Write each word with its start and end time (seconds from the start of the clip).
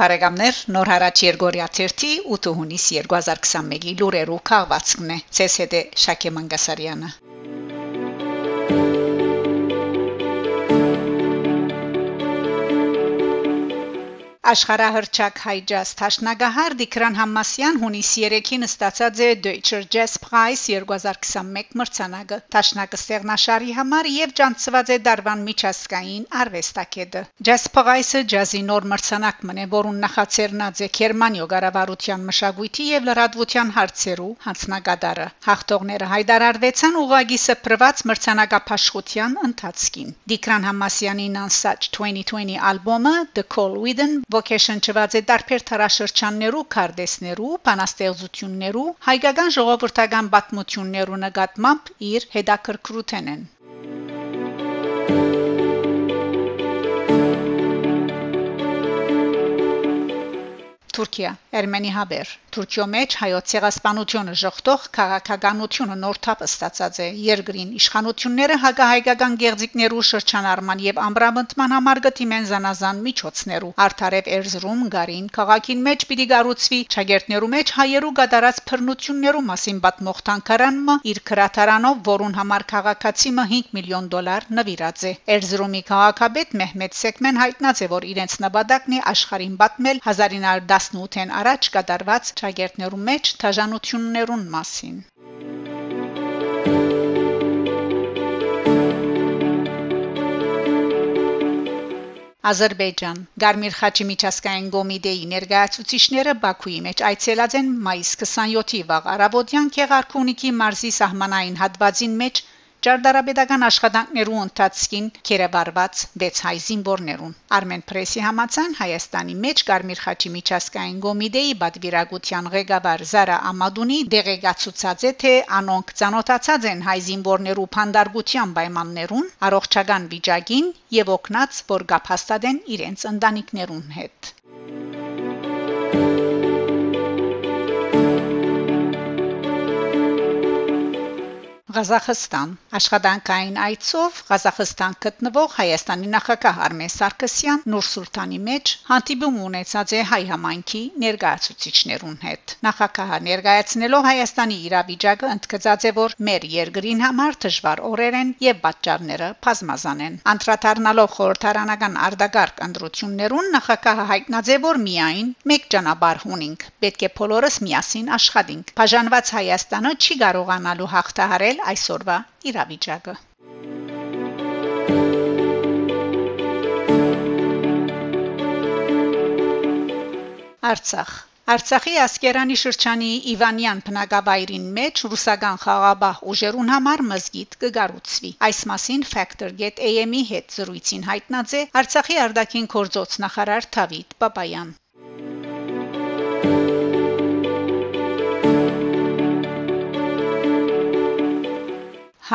Բարեկամներ 0.00 0.56
նոր 0.76 0.88
հարաճ 0.92 1.20
Երգորիա 1.24 1.66
30 1.78 2.14
8 2.36 2.54
հունիս 2.60 2.86
2021-ի 2.96 3.94
լուրերով 4.00 4.40
քաղվածքն 4.52 5.12
է 5.18 5.20
ՑՍԴ 5.48 5.84
Շակե 6.06 6.34
Մանգասարյանը 6.38 7.12
Աշխարհահռչակ 14.54 15.38
հայջազ 15.42 15.90
Թաշնագահար 15.98 16.74
Դիկրան 16.78 17.16
Համասյան 17.18 17.78
հունիս 17.82 18.08
3-ին 18.24 18.66
ստացած 18.66 19.20
է 19.24 19.28
Deutscher 19.46 19.80
Jazz 19.94 20.12
Prize 20.22 20.76
2021 20.84 21.72
մրցանակը 21.80 22.38
Թաշնակը 22.54 23.00
ստեղնաշարի 23.00 23.74
համար 23.78 24.08
եւ 24.14 24.34
ճանցված 24.40 24.92
է 24.94 24.98
Դարվան 25.08 25.42
միջազգային 25.48 26.26
արվեստակետը 26.42 27.22
Jazz 27.48 27.64
Prize-ը 27.78 28.22
ջազի 28.34 28.60
նոր 28.68 28.86
մրցանակ 28.94 29.42
մնե 29.50 29.64
որուն 29.74 29.98
նախաձեռնած 30.04 30.84
է 30.86 30.88
Գերմանիո 31.00 31.48
գարավարության 31.54 32.28
մշակույթի 32.30 32.88
եւ 32.92 33.10
լրատվության 33.10 33.74
հարցերու 33.78 34.30
հանձնագետարը 34.46 35.26
հաղթողները 35.48 36.10
հայտարարվեցան 36.14 37.00
ուղագի 37.02 37.40
սփռված 37.48 38.04
մրցանակապաշխության 38.12 39.36
ընթացքին 39.50 40.14
Դիկրան 40.34 40.70
Համասյանի 40.70 41.28
Nansach 41.40 41.90
2020 41.98 42.62
ալբոմը 42.70 43.16
The 43.34 43.48
Call 43.56 43.78
Within 43.82 44.16
ոգեշնչված 44.44 45.14
է 45.18 45.20
տարբեր 45.28 45.62
թարաշրջաններու 45.68 46.60
քարտեզներու, 46.74 47.52
բանաստեղծություններու, 47.68 48.84
հայկական 49.08 49.54
ժողովրդական 49.56 50.30
պատմություններու 50.36 51.22
նկատմամբ 51.24 51.92
իր 52.12 52.28
հետաքրքրութենեն 52.36 53.48
Թուրքիա 61.14 61.58
Էրմենի 61.58 61.90
հաբեր 61.94 62.30
Թուրքիո 62.54 62.84
մեջ 62.90 63.14
հայոց 63.18 63.50
ցեղասպանությունը 63.50 64.32
ժողտող 64.40 64.82
քաղաքականությունը 64.96 65.94
նորթափ 66.00 66.42
ստացած 66.46 66.98
է. 67.02 67.06
Երկրին 67.26 67.70
իշխանությունները 67.78 68.58
հակահայկական 68.64 69.34
գեղձիկներու 69.42 70.04
շրջանառման 70.08 70.82
եւ 70.84 71.00
ամբրամտման 71.04 71.74
համար 71.76 72.00
գտիմեն 72.04 72.46
զանազան 72.50 73.00
միջոցներու 73.06 73.72
արդարև 73.86 74.30
Էրզրում 74.38 74.84
գարին 74.94 75.26
քաղաքին 75.38 75.82
մեջ 75.88 76.06
պիտի 76.10 76.26
գառուցվի 76.34 76.78
ճագերտներու 76.94 77.50
մեջ 77.54 77.74
հայերու 77.78 78.12
գդարած 78.18 78.62
բռնություններու 78.70 79.44
մասին 79.50 79.82
պատմող 79.86 80.22
տանկարանը 80.30 80.98
իր 81.14 81.22
քրատարանով 81.30 82.02
որուն 82.10 82.38
համար 82.38 82.66
քաղաքացիմը 82.74 83.46
5 83.54 83.74
միլիոն 83.78 84.10
դոլար 84.14 84.48
նվիրած 84.60 85.06
է 85.10 85.14
Էրզրումի 85.38 85.82
քաղաքապետ 85.90 86.56
Մեհմեդ 86.62 86.98
Սեկմեն 87.02 87.42
հայտնած 87.44 87.82
է 87.82 87.90
որ 87.94 88.08
իրենց 88.14 88.38
նպատակն 88.46 88.98
է 89.00 89.04
աշխարհին 89.14 89.58
պատմել 89.64 90.02
1910 90.06 91.03
18-ին 91.04 91.32
առաջ 91.38 91.66
կատարված 91.74 92.28
ճագերտներու 92.40 92.98
մեջ 93.06 93.30
դաժանություններուն 93.42 94.44
մասին։ 94.54 95.02
Ադրբեջան. 102.50 103.20
Գարմիր 103.42 103.76
Խաչի 103.80 104.04
միջազգային 104.08 104.66
կոմիտեի 104.72 105.28
ներկայացուցիչները 105.30 106.34
Բաքուի 106.42 106.80
մեջ 106.86 107.02
այցելած 107.10 107.56
են 107.60 107.70
մայիս 107.86 108.10
27-ի 108.22 108.80
վաղ 108.90 109.08
արաբոդյան 109.14 109.70
Քեղարքունիքի 109.76 110.50
մարզի 110.58 110.90
սահմանային 110.98 111.56
հատվածին 111.62 112.18
մեջ 112.24 112.42
Ճարտարապետական 112.84 113.62
աշխատանքներու 113.66 114.40
ընթացքին 114.40 115.04
կերաբարված 115.28 116.00
6 116.22 116.40
հայ 116.46 116.52
զինվորներուն 116.64 117.30
Armen 117.58 117.84
Press-ի 117.92 118.24
համացան 118.24 118.76
Հայաստանի 118.80 119.36
մեջ 119.44 119.62
Կարմիր 119.70 120.02
խաչի 120.06 120.32
միջազգային 120.34 120.98
կոմիտեի 121.06 121.54
բադվիրագության 121.62 122.50
ղեկավար 122.56 123.06
Զարա 123.14 123.38
Ամադունի 123.52 123.98
դեղեկացուցած 124.16 125.08
է 125.12 125.14
թե 125.24 125.34
անոնք 125.62 125.96
ցանոթացած 126.02 126.70
են 126.74 126.86
հայ 126.90 126.98
զինվորներու 127.08 127.68
փանդարգության 127.78 128.56
պայմաններուն 128.60 129.34
առողջական 129.50 130.10
վիճակին 130.14 130.72
եւ 131.00 131.16
օգնած 131.18 131.66
որ 131.74 131.90
գապհաստադեն 131.94 132.64
իրենց 132.76 133.10
ընտանիքներուն 133.16 133.86
հետ 134.00 134.34
Ղազախստան 141.74 142.50
աշխատանքային 142.78 143.56
այցով 143.64 144.18
Ղազախստան 144.28 144.92
գտնվող 145.04 145.54
Հայաստանի 145.58 146.10
նախագահ 146.14 146.58
Արմեն 146.66 146.92
Սարգսյան 146.94 147.64
Նուր 147.72 147.86
Սուլտանի 147.88 148.38
մեջ 148.48 148.72
հանդիպում 148.90 149.38
ունեցած 149.46 149.94
է 149.98 150.02
հայ 150.10 150.20
համայնքի 150.28 150.82
ներկայացուցիչներուն 151.04 152.18
հետ 152.26 152.54
նախագահը 152.66 153.18
ներկայացնելով 153.28 154.06
Հայաստանի 154.08 154.58
իրավիճակը 154.68 155.32
ընդգծած 155.34 155.86
է 155.90 155.92
որ 155.98 156.14
մեր 156.28 156.46
երկրին 156.54 157.02
համար 157.06 157.38
դժվար 157.46 157.82
օրեր 157.90 158.18
են 158.20 158.30
եւ 158.46 158.62
պատճառները 158.68 159.32
բազմազան 159.48 160.04
են 160.06 160.20
անդրադառնալով 160.34 161.10
խորհրդարանական 161.18 161.98
արդագարգ 162.08 162.64
ընտրություններուն 162.68 163.50
նախագահը 163.56 164.06
հայտնած 164.14 164.52
է 164.54 164.60
որ 164.68 164.82
միայն 164.86 165.34
մեկ 165.54 165.68
ճանապարհ 165.74 166.24
ունենք 166.38 166.68
պետք 166.86 167.04
է 167.08 167.12
բոլորս 167.18 167.60
միասին 167.66 168.14
աշխատենք 168.20 168.72
բաժանված 168.78 169.34
Հայաստանը 169.40 169.94
չի 170.04 170.20
կարողանալու 170.24 170.90
հաղթահարել 170.94 171.62
այսօրվա 171.74 172.18
իրավիճակը 172.52 173.16
Արցախ 180.64 181.10
Արցախի 181.52 181.90
ասկերանի 182.02 182.54
շրջանի 182.60 183.08
Իվանյան 183.32 183.80
բնակավայրին 183.88 184.62
մեջ 184.78 185.02
ռուսական 185.12 185.58
խաղաբահ 185.64 186.22
ուժերուն 186.34 186.72
համար 186.74 187.02
մզգիթ 187.08 187.58
կգառուցվի։ 187.64 188.30
Այս 188.48 188.60
մասին 188.70 189.04
Factor.get 189.10 189.82
AM-ի 189.90 190.22
հետ 190.30 190.56
զրույցին 190.56 191.04
հայտնած 191.10 191.54
է 191.60 191.62
Արցախի 191.82 192.18
արտաքին 192.24 192.70
գործոց 192.76 193.18
նախարար 193.26 193.68
Դավիթ 193.78 194.16
Պապայան։ 194.24 194.72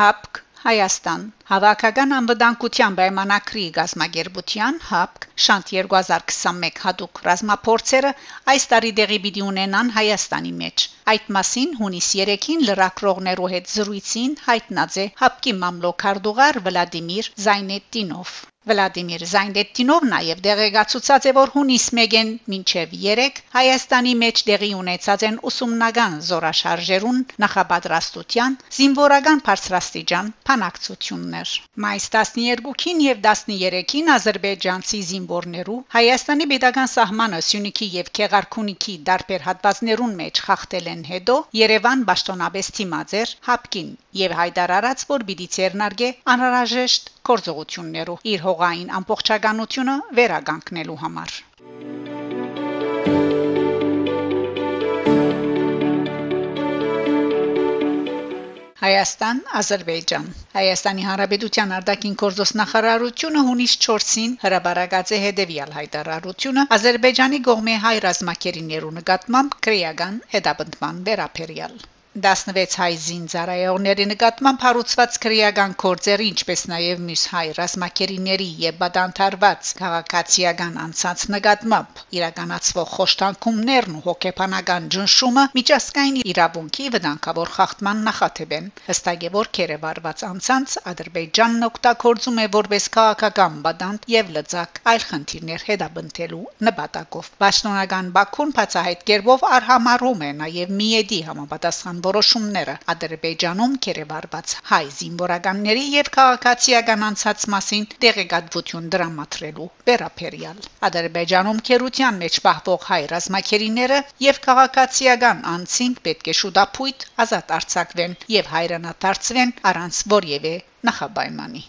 ՀԱՊԿ 0.00 0.38
Հայաստան 0.60 1.22
Հավաքական 1.50 2.10
անվտանգության 2.18 2.96
պայմանագրի 2.98 3.64
գազագերբության 3.78 4.78
ՀԱՊԿ 4.88 5.26
Շանտ 5.44 5.72
2021 5.76 6.80
հadoop 6.84 7.20
ռազմապորցերը 7.26 8.12
այս 8.52 8.66
տարի 8.72 8.92
դեղի 9.00 9.18
պիտի 9.24 9.44
ունենան 9.48 9.92
Հայաստանի 9.96 10.52
մեջ։ 10.60 10.86
Այդ 11.14 11.30
մասին 11.38 11.76
հունիս 11.80 12.10
3-ին 12.20 12.66
լրակրողներու 12.68 13.50
հետ 13.54 13.72
զրույցին 13.74 14.38
հայտնած 14.48 15.00
է 15.04 15.06
ՀԱՊԿ-ի 15.28 15.56
մամլոքարդուղար 15.64 16.62
Վլադիմիր 16.68 17.32
Զայնետինով։ 17.48 18.38
Վլադիմիր 18.70 19.24
Զայնդետինով 19.32 20.06
նաև 20.10 20.42
դեղեկացուցած 20.46 21.26
է, 21.26 21.32
որ 21.40 21.52
հունիս 21.54 21.86
1-ին 21.96 22.30
մինչև 22.54 22.94
3 23.04 23.40
Հայաստանի 23.56 24.14
մեջ 24.22 24.42
դեղի 24.50 24.70
ունեցած 24.80 25.24
են 25.30 25.40
ուսումնական 25.50 26.14
զորաշարժերուն 26.30 27.18
նախապատրաստության 27.44 28.56
զինվորական 28.78 29.42
բարձրաստիճան 29.50 30.32
փանակցություններ։ 30.50 31.54
Մայիս 31.86 32.08
12-ին 32.14 33.02
եւ 33.10 33.22
13-ին 33.26 34.14
ադրբեջանցի 34.16 35.02
զինվորներու 35.10 35.80
Հայաստանի 35.98 36.48
pedagogan 36.54 36.92
սահմանը 36.94 37.42
Սյունիքի 37.50 37.90
եւ 37.98 38.14
Քեղարքունիքի 38.20 38.96
դարբեր 39.10 39.46
հատվածներուն 39.50 40.16
մեջ 40.24 40.44
խախտել 40.46 40.90
են 40.94 41.04
հետո 41.10 41.38
Երևան 41.64 42.08
ճշտոնաբես 42.20 42.66
թիմաձեր 42.76 43.30
հապկին 43.46 43.86
եւ 44.18 44.32
հայտարարած 44.40 45.04
որ 45.12 45.24
պիտի 45.30 45.46
ցերնարգե 45.54 46.10
անհրաժեշտ 46.34 47.10
կորձողություններով 47.30 48.26
իր 48.34 48.44
հողային 48.48 48.92
ամբողջականությունը 49.00 50.00
վերականգնելու 50.20 51.00
համար։ 51.06 51.40
Հայաստան, 58.80 59.40
Ադրբեջան։ 59.58 60.28
Հայաստանի 60.52 61.02
Հանրապետության 61.08 61.74
արտաքին 61.78 62.14
գործոստ 62.22 62.56
նախարարությունը 62.60 63.42
հունիս 63.48 63.74
4-ին 63.86 64.34
հրաբարացած 64.46 65.12
է 65.16 65.20
հետևյալ 65.26 65.76
հայտարարությունը 65.76 66.66
Ադրբեջանի 66.78 67.42
կողմի 67.50 67.78
հայ 67.86 67.94
ռազմակերիներու 68.08 68.92
նկատմամբ 68.98 69.56
քրեական 69.68 70.20
հետապնդման 70.36 71.02
վերաբերյալ։ 71.10 71.80
16 72.18 72.74
հայ 72.74 72.94
զինծառայողների 73.02 74.04
նկատմամբ 74.10 74.62
հարուցված 74.66 75.16
քրեական 75.22 75.74
կորձեր, 75.78 76.22
ինչպես 76.26 76.62
նաև 76.70 77.02
մյուս 77.06 77.22
հայ 77.30 77.42
ռազմակերիների 77.58 78.48
եւ 78.62 78.80
բադանթարված 78.80 79.70
քաղաքացիական 79.80 80.80
անցած 80.84 81.22
նկատմամբ 81.34 82.00
իրականացվող 82.18 82.88
խոշտանգումներն 82.94 83.94
ու 84.00 84.02
հոգեբանական 84.08 84.88
ճնշումը 84.94 85.44
միջազգային 85.60 86.18
իրավունքի 86.32 86.88
վտանգավոր 86.96 87.52
խախտման 87.54 88.02
նախատեպ 88.10 88.56
են 88.58 88.66
հստակ 88.90 89.28
է 89.30 89.32
որ 89.38 89.52
կերևարված 89.60 90.26
անցած 90.30 90.76
ադրբեջանն 90.90 91.68
օգտագործում 91.70 92.42
է 92.42 92.48
որպես 92.58 92.90
քաղաքական 92.98 93.62
բադանտ 93.70 94.10
եւ 94.16 94.34
լծակ 94.40 94.82
այլ 94.94 95.06
խնդիրներ 95.12 95.66
հետաբնթելու 95.70 96.42
նպատակով 96.70 97.30
պաշտոնական 97.46 98.12
Բաքուն 98.18 98.52
բացահայտ 98.58 99.08
կերպով 99.12 99.48
արհամարում 99.60 100.28
է 100.30 100.34
նաև 100.42 100.76
միեդի 100.80 101.22
համապատասխան 101.30 101.99
որոշումները 102.06 102.74
Ադրբեջանում 102.92 103.74
կերևարված 103.86 104.54
հայ 104.70 104.80
զինվորականների 104.98 105.84
եւ 105.94 106.10
քաղաքացիական 106.16 107.06
անցած 107.08 107.46
մասին 107.54 107.88
տեղեկատվություն 108.04 108.92
դրամատրելու 108.96 109.68
վերապերյալ 109.90 110.62
Ադրբեջանում 110.90 111.64
քերության 111.70 112.22
մեջ 112.26 112.38
պահվող 112.46 112.86
հայ 112.92 113.02
ռազմակերիները 113.14 114.00
եւ 114.28 114.40
քաղաքացիական 114.50 115.44
անձինք 115.56 116.04
պետք 116.08 116.32
է 116.34 116.38
շուտապույտ 116.44 117.10
ազատ 117.26 117.52
արձակվեն 117.58 118.16
եւ 118.38 118.54
հայրենադարձվեն 118.54 119.58
առանց 119.72 120.06
որևէ 120.16 120.56
նախապայմանի 120.90 121.68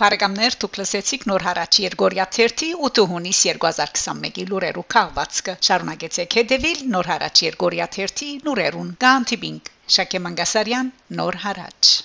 Փարեգամներ 0.00 0.54
դուք 0.62 0.76
լսեցիք 0.78 1.24
նոր 1.30 1.42
հարաճ 1.48 1.76
Երգորիա 1.82 2.24
30 2.36 2.72
8 2.88 3.04
հունիս 3.12 3.42
2021-ի 3.50 4.46
լուրերու 4.48 4.84
քաղվածքը 4.94 5.54
շարունակեցեք 5.68 6.36
հետևել 6.40 6.82
նոր 6.96 7.12
հարաճ 7.12 7.44
Երգորիա 7.46 7.88
30 8.00 8.34
լուրերուն 8.48 8.92
գանտիբինգ 9.06 9.72
Շակե 9.98 10.24
Մանգասարյան 10.26 10.94
նոր 11.22 11.42
հարաճ 11.46 11.96